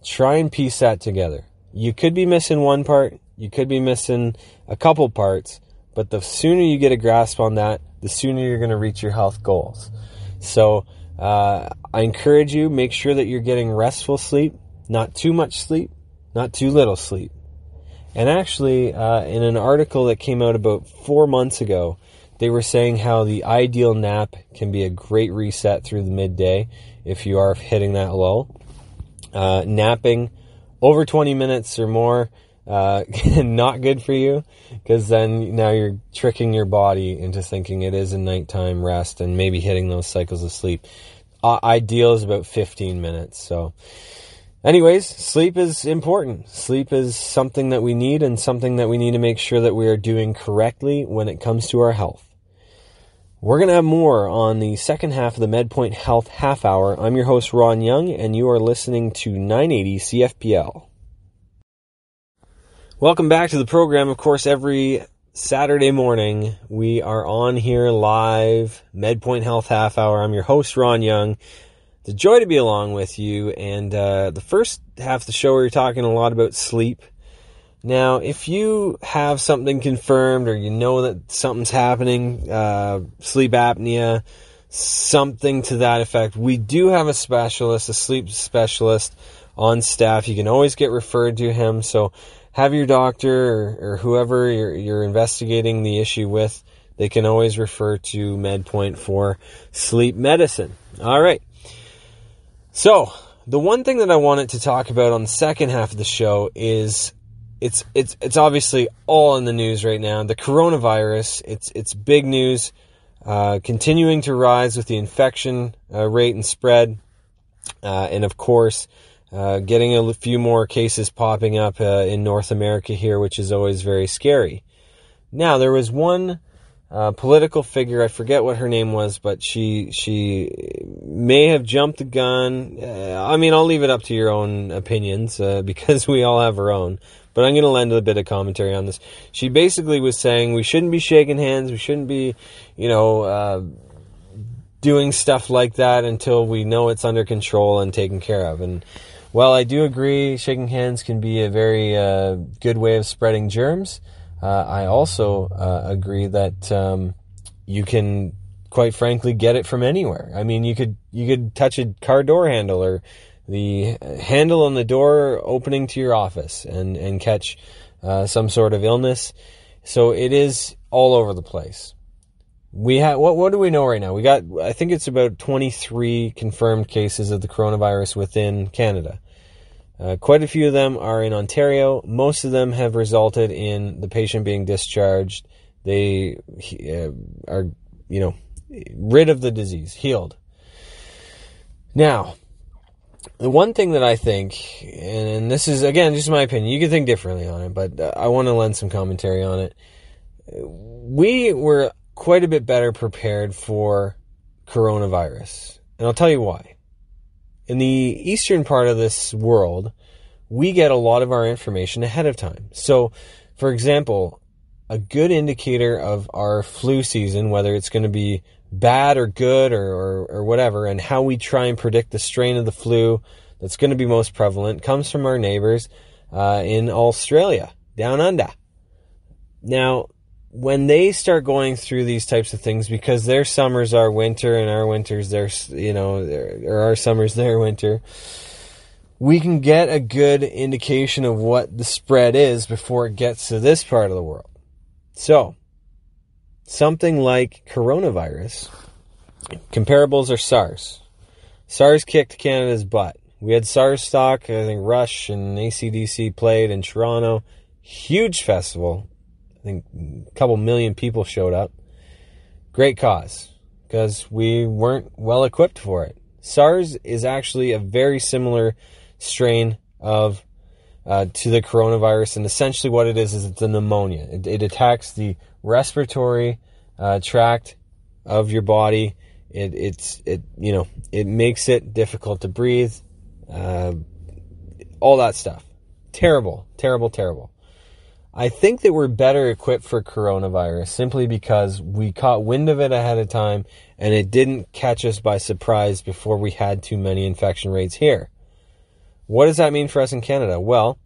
try 0.03 0.37
and 0.37 0.51
piece 0.51 0.79
that 0.79 0.99
together. 0.99 1.45
You 1.73 1.93
could 1.93 2.15
be 2.15 2.25
missing 2.25 2.61
one 2.61 2.83
part, 2.83 3.19
you 3.43 3.49
could 3.49 3.67
be 3.67 3.81
missing 3.81 4.37
a 4.69 4.77
couple 4.77 5.09
parts, 5.09 5.59
but 5.95 6.09
the 6.09 6.21
sooner 6.21 6.61
you 6.61 6.77
get 6.77 6.93
a 6.93 6.97
grasp 6.97 7.41
on 7.41 7.55
that, 7.55 7.81
the 8.01 8.07
sooner 8.07 8.39
you're 8.39 8.57
going 8.57 8.69
to 8.69 8.77
reach 8.77 9.03
your 9.03 9.11
health 9.11 9.43
goals. 9.43 9.91
So 10.39 10.85
uh, 11.19 11.67
I 11.93 12.01
encourage 12.01 12.55
you, 12.55 12.69
make 12.69 12.93
sure 12.93 13.13
that 13.13 13.25
you're 13.25 13.41
getting 13.41 13.69
restful 13.69 14.17
sleep, 14.17 14.53
not 14.87 15.13
too 15.13 15.33
much 15.33 15.59
sleep, 15.59 15.91
not 16.33 16.53
too 16.53 16.69
little 16.69 16.95
sleep. 16.95 17.33
And 18.15 18.29
actually, 18.29 18.93
uh, 18.93 19.25
in 19.25 19.43
an 19.43 19.57
article 19.57 20.05
that 20.05 20.19
came 20.19 20.41
out 20.41 20.55
about 20.55 20.87
four 20.87 21.27
months 21.27 21.59
ago, 21.59 21.97
they 22.39 22.49
were 22.49 22.61
saying 22.61 22.95
how 22.95 23.25
the 23.25 23.43
ideal 23.43 23.93
nap 23.93 24.37
can 24.53 24.71
be 24.71 24.83
a 24.83 24.89
great 24.89 25.33
reset 25.33 25.83
through 25.83 26.03
the 26.03 26.11
midday 26.11 26.69
if 27.03 27.25
you 27.25 27.39
are 27.39 27.55
hitting 27.55 27.93
that 27.93 28.15
low. 28.15 28.55
Uh, 29.33 29.65
napping 29.67 30.31
over 30.81 31.05
20 31.05 31.33
minutes 31.33 31.77
or 31.77 31.87
more, 31.87 32.29
uh, 32.65 33.03
not 33.37 33.81
good 33.81 34.01
for 34.01 34.13
you 34.13 34.43
because 34.71 35.07
then 35.07 35.55
now 35.55 35.71
you're 35.71 35.97
tricking 36.13 36.53
your 36.53 36.65
body 36.65 37.17
into 37.19 37.41
thinking 37.41 37.81
it 37.81 37.93
is 37.93 38.13
a 38.13 38.17
nighttime 38.17 38.83
rest 38.83 39.21
and 39.21 39.37
maybe 39.37 39.59
hitting 39.59 39.89
those 39.89 40.07
cycles 40.07 40.43
of 40.43 40.51
sleep. 40.51 40.85
Uh, 41.43 41.59
ideal 41.63 42.13
is 42.13 42.23
about 42.23 42.45
15 42.45 43.01
minutes. 43.01 43.37
So, 43.37 43.73
anyways, 44.63 45.05
sleep 45.05 45.57
is 45.57 45.83
important. 45.83 46.47
Sleep 46.47 46.93
is 46.93 47.17
something 47.17 47.69
that 47.69 47.83
we 47.83 47.93
need 47.93 48.23
and 48.23 48.39
something 48.39 48.77
that 48.77 48.87
we 48.87 48.97
need 48.97 49.11
to 49.11 49.19
make 49.19 49.39
sure 49.39 49.61
that 49.61 49.75
we 49.75 49.87
are 49.87 49.97
doing 49.97 50.33
correctly 50.33 51.05
when 51.05 51.27
it 51.27 51.41
comes 51.41 51.67
to 51.69 51.79
our 51.81 51.91
health. 51.91 52.23
We're 53.41 53.57
going 53.57 53.67
to 53.67 53.75
have 53.75 53.83
more 53.83 54.29
on 54.29 54.59
the 54.59 54.77
second 54.77 55.11
half 55.11 55.33
of 55.33 55.41
the 55.41 55.47
MedPoint 55.47 55.93
Health 55.95 56.29
Half 56.29 56.63
Hour. 56.63 56.97
I'm 56.97 57.17
your 57.17 57.25
host, 57.25 57.51
Ron 57.51 57.81
Young, 57.81 58.09
and 58.09 58.33
you 58.33 58.49
are 58.49 58.57
listening 58.57 59.11
to 59.11 59.31
980 59.31 59.99
CFPL. 59.99 60.87
Welcome 63.03 63.27
back 63.27 63.49
to 63.49 63.57
the 63.57 63.65
program. 63.65 64.07
Of 64.07 64.15
course, 64.15 64.47
every 64.47 65.03
Saturday 65.33 65.91
morning, 65.91 66.55
we 66.69 67.01
are 67.01 67.25
on 67.25 67.57
here 67.57 67.89
live, 67.89 68.81
MedPoint 68.95 69.43
Health 69.43 69.67
Half 69.67 69.97
Hour. 69.97 70.23
I'm 70.23 70.33
your 70.33 70.43
host, 70.43 70.77
Ron 70.77 71.01
Young. 71.01 71.35
It's 71.99 72.09
a 72.11 72.13
joy 72.13 72.39
to 72.39 72.45
be 72.45 72.55
along 72.55 72.93
with 72.93 73.19
you. 73.19 73.49
And 73.49 73.93
uh, 73.93 74.31
the 74.31 74.39
first 74.39 74.81
half 74.97 75.23
of 75.23 75.25
the 75.25 75.33
show, 75.33 75.57
we 75.57 75.63
are 75.63 75.69
talking 75.69 76.05
a 76.05 76.13
lot 76.13 76.31
about 76.31 76.53
sleep 76.53 77.01
now, 77.83 78.19
if 78.19 78.47
you 78.47 78.97
have 79.03 79.41
something 79.41 79.81
confirmed 79.81 80.47
or 80.47 80.55
you 80.55 80.69
know 80.69 81.01
that 81.01 81.29
something's 81.29 81.71
happening, 81.71 82.49
uh, 82.49 83.01
sleep 83.19 83.51
apnea, 83.51 84.23
something 84.69 85.63
to 85.63 85.77
that 85.79 85.99
effect, 85.99 86.37
we 86.37 86.57
do 86.57 86.87
have 86.87 87.09
a 87.09 87.13
specialist, 87.13 87.89
a 87.89 87.93
sleep 87.93 88.29
specialist 88.29 89.13
on 89.57 89.81
staff. 89.81 90.29
You 90.29 90.35
can 90.35 90.47
always 90.47 90.75
get 90.75 90.91
referred 90.91 91.35
to 91.37 91.51
him. 91.51 91.81
So 91.81 92.13
have 92.53 92.73
your 92.73 92.85
doctor 92.85 93.51
or, 93.51 93.77
or 93.81 93.97
whoever 93.97 94.49
you're, 94.49 94.75
you're 94.75 95.03
investigating 95.03 95.83
the 95.83 95.99
issue 95.99 96.29
with, 96.29 96.63
they 96.97 97.09
can 97.09 97.25
always 97.25 97.57
refer 97.57 97.97
to 97.97 98.37
MedPoint 98.37 98.97
for 98.97 99.37
sleep 99.71 100.15
medicine. 100.15 100.73
All 101.01 101.21
right. 101.21 101.41
So 102.71 103.11
the 103.45 103.59
one 103.59 103.83
thing 103.83 103.97
that 103.97 104.11
I 104.11 104.15
wanted 104.15 104.49
to 104.49 104.59
talk 104.59 104.89
about 104.89 105.11
on 105.11 105.23
the 105.23 105.27
second 105.27 105.69
half 105.69 105.91
of 105.91 105.97
the 105.97 106.03
show 106.03 106.49
is 106.55 107.11
it's 107.59 107.85
it's 107.95 108.17
it's 108.21 108.37
obviously 108.37 108.87
all 109.05 109.37
in 109.37 109.45
the 109.45 109.53
news 109.53 109.83
right 109.83 109.99
now. 109.99 110.23
The 110.23 110.35
coronavirus, 110.35 111.41
it's 111.45 111.71
it's 111.73 111.93
big 111.93 112.25
news, 112.25 112.71
uh, 113.25 113.59
continuing 113.63 114.21
to 114.21 114.35
rise 114.35 114.77
with 114.77 114.85
the 114.85 114.97
infection 114.97 115.73
uh, 115.93 116.07
rate 116.07 116.35
and 116.35 116.45
spread, 116.45 116.99
uh, 117.81 118.07
and 118.11 118.25
of 118.25 118.37
course, 118.37 118.87
uh, 119.33 119.59
getting 119.59 119.97
a 119.97 120.13
few 120.13 120.37
more 120.37 120.67
cases 120.67 121.09
popping 121.09 121.57
up 121.57 121.81
uh, 121.81 122.05
in 122.07 122.23
North 122.23 122.51
America 122.51 122.93
here, 122.93 123.19
which 123.19 123.39
is 123.39 123.51
always 123.51 123.81
very 123.81 124.05
scary. 124.05 124.63
Now 125.31 125.57
there 125.57 125.71
was 125.71 125.91
one 125.91 126.39
uh, 126.91 127.11
political 127.11 127.63
figure. 127.63 128.03
I 128.03 128.07
forget 128.07 128.43
what 128.43 128.57
her 128.57 128.69
name 128.69 128.93
was, 128.93 129.17
but 129.17 129.41
she 129.41 129.89
she 129.91 130.51
may 131.03 131.47
have 131.47 131.63
jumped 131.63 131.97
the 131.97 132.03
gun. 132.03 132.77
Uh, 132.79 133.27
I 133.27 133.37
mean, 133.37 133.53
I'll 133.53 133.65
leave 133.65 133.81
it 133.81 133.89
up 133.89 134.03
to 134.03 134.13
your 134.13 134.29
own 134.29 134.69
opinions 134.69 135.39
uh, 135.39 135.61
because 135.65 136.07
we 136.07 136.23
all 136.23 136.39
have 136.39 136.59
our 136.59 136.71
own. 136.71 136.99
But 137.33 137.45
I'm 137.45 137.53
going 137.53 137.63
to 137.63 137.69
lend 137.69 137.91
a 137.91 138.01
bit 138.03 138.17
of 138.17 138.25
commentary 138.27 138.75
on 138.75 138.85
this. 138.85 138.99
She 139.31 139.49
basically 139.49 139.99
was 139.99 140.19
saying 140.19 140.53
we 140.53 140.61
shouldn't 140.61 140.91
be 140.91 140.99
shaking 140.99 141.39
hands. 141.39 141.71
We 141.71 141.77
shouldn't 141.77 142.07
be, 142.07 142.35
you 142.75 142.87
know, 142.87 143.23
uh, 143.23 143.63
doing 144.83 145.13
stuff 145.13 145.49
like 145.49 145.75
that 145.75 146.03
until 146.03 146.45
we 146.45 146.65
know 146.65 146.89
it's 146.89 147.05
under 147.05 147.25
control 147.25 147.79
and 147.79 147.91
taken 147.93 148.19
care 148.19 148.45
of. 148.45 148.61
And 148.61 148.85
while 149.31 149.53
I 149.53 149.63
do 149.63 149.85
agree, 149.85 150.37
shaking 150.37 150.67
hands 150.67 151.01
can 151.01 151.19
be 151.19 151.41
a 151.41 151.49
very 151.49 151.97
uh, 151.97 152.35
good 152.61 152.77
way 152.77 152.97
of 152.97 153.05
spreading 153.07 153.49
germs. 153.49 154.01
Uh, 154.41 154.65
I 154.67 154.85
also 154.85 155.47
uh, 155.47 155.83
agree 155.85 156.27
that 156.27 156.71
um, 156.71 157.15
you 157.65 157.83
can, 157.83 158.33
quite 158.69 158.93
frankly, 158.93 159.33
get 159.33 159.55
it 159.55 159.65
from 159.65 159.81
anywhere. 159.81 160.31
I 160.35 160.43
mean, 160.43 160.63
you 160.63 160.75
could 160.75 160.97
you 161.11 161.25
could 161.27 161.55
touch 161.55 161.79
a 161.79 161.95
car 162.01 162.21
door 162.21 162.47
handle 162.47 162.83
or 162.83 163.01
the 163.47 163.97
handle 164.21 164.63
on 164.63 164.73
the 164.73 164.83
door 164.83 165.41
opening 165.43 165.87
to 165.87 165.99
your 166.01 166.13
office 166.13 166.65
and 166.65 166.97
and 166.97 167.21
catch 167.21 167.57
uh, 168.03 168.27
some 168.27 168.49
sort 168.49 168.73
of 168.73 168.83
illness. 168.83 169.31
So 169.85 170.11
it 170.11 170.33
is 170.33 170.75
all 170.91 171.15
over 171.15 171.33
the 171.33 171.41
place. 171.41 171.93
We 172.73 172.97
have 172.97 173.19
what 173.19 173.37
what 173.37 173.51
do 173.51 173.59
we 173.59 173.69
know 173.69 173.85
right 173.85 174.01
now? 174.01 174.13
We 174.13 174.23
got 174.23 174.43
I 174.59 174.73
think 174.73 174.91
it's 174.91 175.07
about 175.07 175.37
23 175.37 176.33
confirmed 176.35 176.87
cases 176.87 177.29
of 177.29 177.41
the 177.41 177.47
coronavirus 177.47 178.15
within 178.15 178.67
Canada. 178.67 179.19
Uh, 179.99 180.17
quite 180.19 180.41
a 180.41 180.47
few 180.47 180.67
of 180.67 180.73
them 180.73 180.97
are 180.97 181.23
in 181.23 181.33
Ontario. 181.33 182.01
Most 182.03 182.45
of 182.45 182.51
them 182.51 182.71
have 182.71 182.95
resulted 182.95 183.51
in 183.51 184.01
the 184.01 184.07
patient 184.07 184.43
being 184.43 184.65
discharged. 184.65 185.47
They 185.83 186.37
uh, 186.89 187.11
are, 187.47 187.69
you 188.09 188.19
know, 188.19 188.35
rid 188.95 189.29
of 189.29 189.39
the 189.39 189.51
disease, 189.51 189.93
healed. 189.93 190.35
Now, 191.93 192.35
the 193.37 193.51
one 193.51 193.73
thing 193.75 193.91
that 193.91 194.03
I 194.03 194.15
think, 194.15 194.55
and 194.83 195.51
this 195.51 195.67
is 195.67 195.83
again 195.83 196.15
just 196.15 196.29
my 196.29 196.41
opinion, 196.41 196.71
you 196.71 196.79
can 196.79 196.89
think 196.89 197.05
differently 197.05 197.47
on 197.47 197.61
it, 197.61 197.73
but 197.73 197.99
uh, 197.99 198.13
I 198.15 198.27
want 198.27 198.47
to 198.47 198.53
lend 198.53 198.75
some 198.75 198.89
commentary 198.89 199.43
on 199.43 199.59
it. 199.59 199.75
We 200.51 201.53
were 201.53 201.91
quite 202.15 202.43
a 202.43 202.47
bit 202.47 202.65
better 202.65 202.91
prepared 202.91 203.55
for 203.55 204.15
coronavirus, 204.67 205.79
and 205.97 206.07
I'll 206.07 206.13
tell 206.13 206.29
you 206.29 206.41
why 206.41 206.73
in 207.67 207.77
the 207.77 207.85
eastern 207.85 208.63
part 208.63 208.87
of 208.87 208.97
this 208.97 209.33
world, 209.33 209.91
we 210.49 210.71
get 210.71 210.91
a 210.91 210.95
lot 210.95 211.21
of 211.21 211.31
our 211.31 211.47
information 211.47 212.03
ahead 212.03 212.25
of 212.25 212.35
time. 212.35 212.69
So, 212.73 213.11
for 213.55 213.71
example, 213.71 214.41
a 214.89 214.97
good 214.97 215.31
indicator 215.31 215.97
of 215.97 216.29
our 216.33 216.61
flu 216.61 217.03
season, 217.03 217.49
whether 217.49 217.73
it's 217.73 217.89
going 217.89 218.03
to 218.03 218.09
be 218.09 218.43
bad 218.71 219.17
or 219.17 219.27
good 219.27 219.71
or, 219.71 219.93
or, 219.93 220.25
or, 220.25 220.43
whatever, 220.43 220.85
and 220.85 220.99
how 220.99 221.21
we 221.21 221.37
try 221.37 221.65
and 221.65 221.77
predict 221.77 222.11
the 222.11 222.19
strain 222.19 222.57
of 222.57 222.65
the 222.65 222.71
flu 222.71 223.21
that's 223.61 223.77
going 223.77 223.91
to 223.91 223.95
be 223.95 224.05
most 224.05 224.33
prevalent, 224.33 224.81
comes 224.81 225.09
from 225.09 225.25
our 225.25 225.39
neighbors 225.39 225.87
uh, 226.31 226.61
in 226.65 226.89
Australia, 226.89 227.71
down 227.95 228.19
under. 228.19 228.49
Now, 229.61 230.07
when 230.53 230.85
they 230.85 231.11
start 231.11 231.43
going 231.43 231.75
through 231.75 232.05
these 232.05 232.27
types 232.27 232.53
of 232.53 232.61
things 232.61 232.87
because 232.87 233.25
their 233.25 233.43
summers 233.43 233.93
are 233.93 234.11
winter 234.11 234.55
and 234.55 234.69
our 234.69 234.85
winters 234.85 235.31
their 235.31 235.49
you 235.69 235.93
know 235.93 236.17
or 236.63 236.81
our 236.81 236.95
summers 236.95 237.33
their 237.35 237.57
winter 237.57 238.01
we 239.23 239.39
can 239.39 239.61
get 239.61 239.87
a 239.87 240.01
good 240.01 240.43
indication 240.43 241.23
of 241.23 241.37
what 241.37 241.77
the 241.77 241.85
spread 241.85 242.35
is 242.35 242.65
before 242.65 243.05
it 243.05 243.15
gets 243.15 243.47
to 243.47 243.57
this 243.57 243.81
part 243.81 244.11
of 244.11 244.17
the 244.17 244.21
world. 244.21 244.49
So 245.13 245.55
something 246.65 247.19
like 247.19 247.63
coronavirus 247.71 248.69
comparables 249.71 250.29
are 250.29 250.35
SARS. 250.35 251.01
SARS 251.67 252.03
kicked 252.03 252.37
Canada's 252.37 252.83
butt. 252.83 253.15
We 253.39 253.53
had 253.53 253.65
SARS 253.65 254.03
stock 254.03 254.43
I 254.49 254.65
think 254.65 254.81
Rush 254.83 255.29
and 255.29 255.57
ACDC 255.57 256.35
played 256.35 256.69
in 256.69 256.81
Toronto. 256.81 257.43
Huge 257.81 258.43
festival 258.43 259.07
I 259.63 259.65
think 259.65 259.85
a 260.27 260.31
couple 260.31 260.57
million 260.57 260.93
people 260.93 261.23
showed 261.23 261.53
up. 261.53 261.71
Great 262.73 262.97
cause 262.97 263.49
because 263.87 264.29
we 264.29 264.65
weren't 264.65 265.11
well 265.15 265.43
equipped 265.43 265.79
for 265.79 266.03
it. 266.03 266.17
SARS 266.41 266.97
is 267.03 267.23
actually 267.23 267.71
a 267.71 267.79
very 267.79 268.19
similar 268.19 268.75
strain 269.19 269.77
of 270.01 270.43
uh, 271.05 271.27
to 271.31 271.49
the 271.49 271.61
coronavirus, 271.61 272.37
and 272.37 272.45
essentially 272.45 272.89
what 272.89 273.07
it 273.07 273.17
is 273.17 273.33
is 273.33 273.45
it's 273.45 273.61
a 273.61 273.67
pneumonia. 273.67 274.27
It, 274.31 274.47
it 274.47 274.63
attacks 274.63 275.13
the 275.13 275.37
respiratory 275.61 276.59
uh, 276.99 277.21
tract 277.21 277.75
of 278.25 278.51
your 278.51 278.63
body. 278.63 279.15
It, 279.49 279.73
it's 279.73 280.21
it 280.25 280.41
you 280.57 280.73
know 280.73 280.87
it 281.11 281.27
makes 281.27 281.69
it 281.69 281.93
difficult 281.93 282.41
to 282.41 282.47
breathe. 282.49 282.93
Uh, 283.49 283.93
all 284.99 285.17
that 285.17 285.35
stuff. 285.35 285.63
Terrible, 286.11 286.67
terrible, 286.77 287.09
terrible. 287.09 287.52
I 288.35 288.49
think 288.49 288.81
that 288.81 288.93
we're 288.93 289.09
better 289.09 289.47
equipped 289.51 289.83
for 289.83 290.01
coronavirus 290.01 290.87
simply 290.87 291.27
because 291.27 291.79
we 291.79 292.11
caught 292.11 292.43
wind 292.43 292.67
of 292.67 292.79
it 292.79 292.91
ahead 292.91 293.19
of 293.19 293.29
time 293.29 293.65
and 293.99 294.11
it 294.11 294.31
didn't 294.31 294.71
catch 294.71 295.05
us 295.05 295.19
by 295.19 295.37
surprise 295.37 296.01
before 296.01 296.37
we 296.37 296.49
had 296.49 296.81
too 296.81 296.97
many 296.97 297.27
infection 297.27 297.71
rates 297.71 297.93
here. 297.95 298.31
What 299.27 299.45
does 299.45 299.57
that 299.57 299.71
mean 299.71 299.87
for 299.87 300.01
us 300.01 300.13
in 300.13 300.21
Canada? 300.21 300.59
Well, 300.59 300.97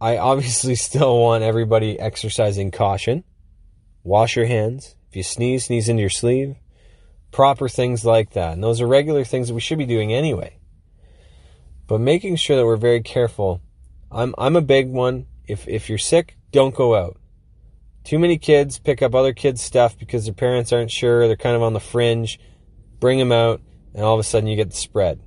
I 0.00 0.16
obviously 0.16 0.74
still 0.76 1.20
want 1.20 1.44
everybody 1.44 2.00
exercising 2.00 2.72
caution. 2.72 3.22
Wash 4.02 4.34
your 4.34 4.46
hands. 4.46 4.96
If 5.10 5.16
you 5.16 5.22
sneeze, 5.22 5.66
sneeze 5.66 5.88
into 5.88 6.00
your 6.00 6.10
sleeve. 6.10 6.56
Proper 7.30 7.68
things 7.68 8.04
like 8.04 8.32
that. 8.32 8.54
And 8.54 8.64
those 8.64 8.80
are 8.80 8.88
regular 8.88 9.24
things 9.24 9.46
that 9.48 9.54
we 9.54 9.60
should 9.60 9.78
be 9.78 9.86
doing 9.86 10.12
anyway. 10.12 10.56
But 11.86 12.00
making 12.00 12.36
sure 12.36 12.56
that 12.56 12.66
we're 12.66 12.76
very 12.76 13.02
careful. 13.02 13.60
I'm 14.10 14.34
I'm 14.36 14.56
a 14.56 14.60
big 14.60 14.88
one. 14.90 15.26
If 15.46 15.68
if 15.68 15.88
you're 15.88 15.98
sick, 15.98 16.36
don't 16.52 16.74
go 16.74 16.94
out. 16.94 17.16
Too 18.04 18.18
many 18.18 18.38
kids 18.38 18.78
pick 18.78 19.02
up 19.02 19.14
other 19.14 19.32
kids' 19.32 19.62
stuff 19.62 19.98
because 19.98 20.24
their 20.24 20.34
parents 20.34 20.72
aren't 20.72 20.90
sure, 20.90 21.26
they're 21.26 21.36
kind 21.36 21.56
of 21.56 21.62
on 21.62 21.74
the 21.74 21.80
fringe. 21.80 22.40
Bring 22.98 23.18
them 23.18 23.32
out, 23.32 23.60
and 23.94 24.04
all 24.04 24.14
of 24.14 24.20
a 24.20 24.24
sudden 24.24 24.48
you 24.48 24.56
get 24.56 24.70
the 24.70 24.76
spread. 24.76 25.20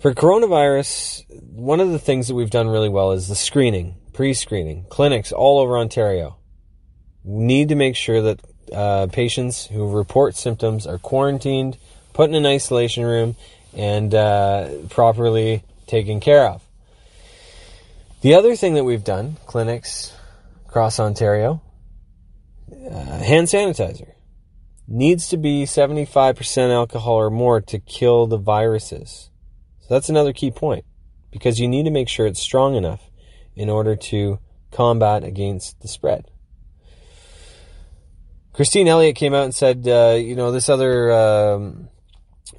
For 0.00 0.12
coronavirus, 0.12 1.24
one 1.52 1.80
of 1.80 1.90
the 1.90 1.98
things 1.98 2.28
that 2.28 2.34
we've 2.34 2.50
done 2.50 2.68
really 2.68 2.88
well 2.88 3.12
is 3.12 3.28
the 3.28 3.34
screening, 3.34 3.96
pre 4.12 4.34
screening. 4.34 4.86
Clinics 4.88 5.32
all 5.32 5.60
over 5.60 5.78
Ontario 5.78 6.36
We 7.22 7.44
need 7.44 7.68
to 7.70 7.74
make 7.74 7.96
sure 7.96 8.20
that 8.22 8.40
uh, 8.72 9.06
patients 9.12 9.66
who 9.66 9.88
report 9.90 10.36
symptoms 10.36 10.86
are 10.86 10.98
quarantined, 10.98 11.78
put 12.12 12.28
in 12.28 12.36
an 12.36 12.46
isolation 12.46 13.04
room, 13.04 13.36
and 13.72 14.14
uh, 14.14 14.68
properly 14.90 15.62
taken 15.86 16.20
care 16.20 16.48
of. 16.48 16.63
The 18.24 18.36
other 18.36 18.56
thing 18.56 18.72
that 18.72 18.84
we've 18.84 19.04
done, 19.04 19.36
clinics 19.44 20.10
across 20.64 20.98
Ontario, 20.98 21.60
uh, 22.72 23.18
hand 23.18 23.48
sanitizer 23.48 24.12
needs 24.88 25.28
to 25.28 25.36
be 25.36 25.64
75% 25.64 26.70
alcohol 26.70 27.16
or 27.16 27.28
more 27.28 27.60
to 27.60 27.78
kill 27.78 28.26
the 28.26 28.38
viruses. 28.38 29.28
So 29.80 29.88
that's 29.92 30.08
another 30.08 30.32
key 30.32 30.50
point 30.50 30.86
because 31.32 31.60
you 31.60 31.68
need 31.68 31.82
to 31.82 31.90
make 31.90 32.08
sure 32.08 32.26
it's 32.26 32.40
strong 32.40 32.76
enough 32.76 33.10
in 33.54 33.68
order 33.68 33.94
to 33.94 34.38
combat 34.70 35.22
against 35.22 35.82
the 35.82 35.88
spread. 35.88 36.30
Christine 38.54 38.88
Elliott 38.88 39.16
came 39.16 39.34
out 39.34 39.44
and 39.44 39.54
said, 39.54 39.86
uh, 39.86 40.16
you 40.18 40.34
know, 40.34 40.50
this 40.50 40.70
other 40.70 41.12
um, 41.12 41.90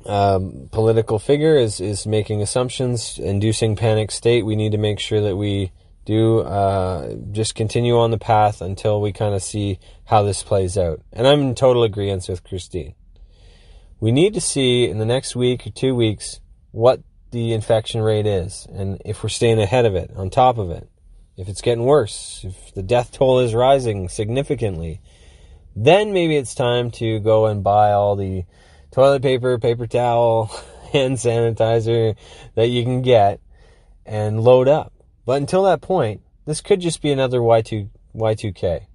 um, 0.06 0.70
political 0.72 1.20
figure 1.20 1.56
is 1.56 1.80
is 1.80 2.06
making 2.06 2.42
assumptions, 2.42 3.18
inducing 3.20 3.76
panic 3.76 4.12
state. 4.12 4.46
We 4.46 4.56
need 4.56 4.72
to 4.72 4.78
make 4.78 5.00
sure 5.00 5.22
that 5.22 5.36
we 5.36 5.72
do 6.06 6.40
uh, 6.42 7.16
just 7.32 7.56
continue 7.56 7.98
on 7.98 8.12
the 8.12 8.18
path 8.18 8.62
until 8.62 9.02
we 9.02 9.12
kind 9.12 9.34
of 9.34 9.42
see 9.42 9.80
how 10.06 10.22
this 10.24 10.44
plays 10.44 10.78
out. 10.78 11.02
And 11.12 11.28
I'm 11.28 11.42
in 11.42 11.56
total 11.56 11.84
agreement 11.84 12.28
with 12.30 12.44
Christine. 12.44 12.94
We 14.00 14.12
need 14.12 14.34
to 14.36 14.42
see 14.42 14.88
in 14.88 15.00
the 15.00 15.06
next 15.06 15.36
week 15.36 15.66
or 15.66 15.72
two 15.72 15.96
weeks 15.96 16.40
what 16.72 17.02
the 17.32 17.54
infection 17.54 18.02
rate 18.02 18.28
is 18.28 18.68
and 18.72 19.02
if 19.04 19.24
we're 19.24 19.30
staying 19.30 19.60
ahead 19.60 19.86
of 19.86 19.96
it, 19.96 20.12
on 20.16 20.30
top 20.30 20.58
of 20.58 20.70
it. 20.70 20.88
If 21.38 21.50
it's 21.50 21.62
getting 21.62 21.84
worse, 21.84 22.46
if 22.48 22.74
the 22.74 22.84
death 22.84 23.12
toll 23.12 23.40
is 23.40 23.54
rising 23.54 24.08
significantly, 24.08 25.02
then 25.76 26.14
maybe 26.14 26.38
it's 26.38 26.56
time 26.56 26.92
to 26.92 27.20
go 27.20 27.48
and 27.48 27.62
buy 27.62 27.92
all 27.92 28.16
the 28.16 28.46
toilet 28.96 29.22
paper, 29.22 29.60
paper 29.60 29.86
towel, 29.86 30.46
hand 30.94 31.18
sanitizer 31.18 32.16
that 32.56 32.68
you 32.68 32.82
can 32.84 33.02
get 33.02 33.42
and 34.06 34.40
load 34.40 34.70
up. 34.70 34.94
But 35.26 35.42
until 35.42 35.64
that 35.64 35.82
point, 35.82 36.22
this 36.46 36.62
could 36.62 36.80
just 36.80 37.02
be 37.02 37.12
another 37.12 37.40
Y2 37.40 37.90
Y2K. 38.16 38.86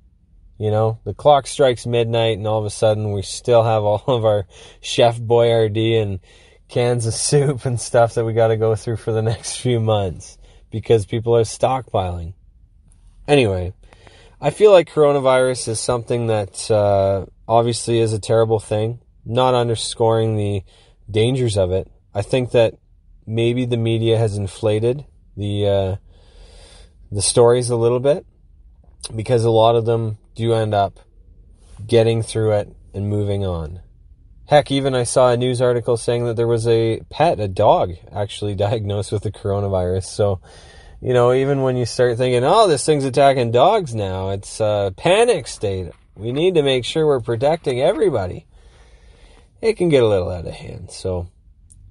You 0.57 0.71
know, 0.71 1.01
the 1.05 1.13
clock 1.13 1.47
strikes 1.47 1.85
midnight 1.85 2.39
and 2.39 2.47
all 2.47 2.59
of 2.59 2.65
a 2.65 2.71
sudden 2.71 3.13
we 3.13 3.21
still 3.21 3.63
have 3.63 3.85
all 3.85 4.03
of 4.07 4.25
our 4.25 4.47
Chef 4.81 5.19
Boyardee 5.19 6.01
and 6.01 6.21
cans 6.69 7.05
of 7.05 7.13
soup 7.13 7.67
and 7.67 7.79
stuff 7.79 8.15
that 8.15 8.25
we 8.25 8.33
got 8.33 8.49
to 8.49 8.57
go 8.57 8.75
through 8.75 8.97
for 8.97 9.13
the 9.13 9.23
next 9.23 9.57
few 9.57 9.81
months 9.81 10.39
because 10.71 11.05
people 11.05 11.37
are 11.37 11.43
stockpiling. 11.43 12.33
Anyway, 13.29 13.75
I 14.41 14.49
feel 14.49 14.73
like 14.73 14.91
coronavirus 14.91 15.69
is 15.69 15.81
something 15.81 16.29
that 16.29 16.71
uh, 16.71 17.27
obviously 17.47 17.99
is 17.99 18.15
a 18.15 18.19
terrible 18.19 18.61
thing, 18.61 19.01
not 19.25 19.55
underscoring 19.55 20.37
the 20.37 20.63
dangers 21.11 21.57
of 21.57 21.73
it. 21.73 21.91
I 22.15 22.23
think 22.23 22.53
that 22.53 22.75
maybe 23.27 23.65
the 23.65 23.77
media 23.77 24.19
has 24.19 24.37
inflated 24.37 25.05
the 25.37 25.67
uh, 25.67 25.97
the 27.13 27.23
stories 27.23 27.71
a 27.71 27.77
little 27.77 28.01
bit 28.01 28.27
because 29.15 29.45
a 29.45 29.51
lot 29.51 29.77
of 29.77 29.85
them 29.85 30.19
do 30.35 30.53
end 30.53 30.75
up 30.75 31.01
getting 31.87 32.23
through 32.23 32.53
it 32.53 32.75
and 32.95 33.09
moving 33.09 33.45
on. 33.45 33.81
Heck, 34.47 34.71
even 34.71 34.95
I 34.95 35.05
saw 35.05 35.31
a 35.31 35.37
news 35.37 35.63
article 35.63 35.97
saying 35.97 36.25
that 36.25 36.35
there 36.35 36.47
was 36.47 36.67
a 36.67 37.01
pet, 37.09 37.39
a 37.39 37.49
dog, 37.49 37.95
actually 38.13 38.55
diagnosed 38.57 39.13
with 39.13 39.23
the 39.23 39.31
coronavirus. 39.31 40.05
So, 40.05 40.41
you 41.01 41.15
know, 41.15 41.33
even 41.33 41.63
when 41.63 41.77
you 41.77 41.87
start 41.87 42.19
thinking, 42.19 42.43
oh, 42.45 42.67
this 42.67 42.85
thing's 42.85 43.05
attacking 43.05 43.53
dogs 43.53 43.95
now, 43.95 44.31
it's 44.31 44.61
a 44.61 44.93
panic 44.97 45.47
state. 45.47 45.93
We 46.17 46.33
need 46.33 46.55
to 46.57 46.63
make 46.63 46.85
sure 46.85 47.07
we're 47.07 47.21
protecting 47.21 47.81
everybody. 47.81 48.47
It 49.61 49.77
can 49.77 49.89
get 49.89 50.03
a 50.03 50.09
little 50.09 50.31
out 50.31 50.47
of 50.47 50.55
hand. 50.55 50.91
So, 50.91 51.29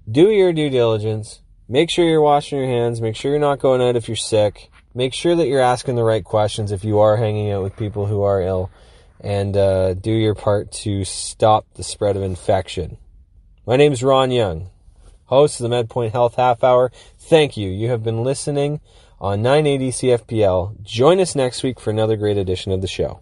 do 0.10 0.32
your 0.32 0.54
due 0.54 0.70
diligence. 0.70 1.42
Make 1.68 1.90
sure 1.90 2.06
you're 2.06 2.22
washing 2.22 2.58
your 2.58 2.68
hands. 2.68 3.00
Make 3.00 3.16
sure 3.16 3.32
you're 3.32 3.40
not 3.40 3.60
going 3.60 3.82
out 3.82 3.96
if 3.96 4.08
you're 4.08 4.16
sick 4.16 4.72
make 4.94 5.14
sure 5.14 5.36
that 5.36 5.48
you're 5.48 5.62
asking 5.62 5.96
the 5.96 6.04
right 6.04 6.24
questions 6.24 6.72
if 6.72 6.84
you 6.84 7.00
are 7.00 7.18
hanging 7.18 7.52
out 7.52 7.64
with 7.64 7.76
people 7.78 8.06
who 8.06 8.22
are 8.22 8.42
ill 8.42 8.70
and 9.22 9.56
uh, 9.56 9.94
do 9.94 10.12
your 10.12 10.36
part 10.36 10.72
to 10.72 11.04
stop 11.04 11.66
the 11.76 11.84
spread 11.84 12.16
of 12.16 12.24
infection. 12.24 12.98
My 13.66 13.76
name 13.76 13.92
is 13.92 14.04
Ron 14.04 14.32
Young, 14.32 14.70
host 15.26 15.60
of 15.60 15.70
the 15.70 15.76
MedPoint 15.76 16.12
Health 16.12 16.36
Half 16.36 16.64
Hour. 16.64 16.92
Thank 17.18 17.58
you. 17.58 17.70
You 17.70 17.90
have 17.90 18.04
been 18.04 18.24
listening 18.24 18.80
on 19.20 19.42
980 19.42 19.92
CFPL. 19.92 20.82
Join 20.82 21.20
us 21.20 21.36
next 21.36 21.64
week 21.64 21.80
for 21.80 21.92
another 21.92 22.16
great 22.16 22.38
edition 22.38 22.72
of 22.72 22.82
the 22.82 22.88
show. 22.88 23.20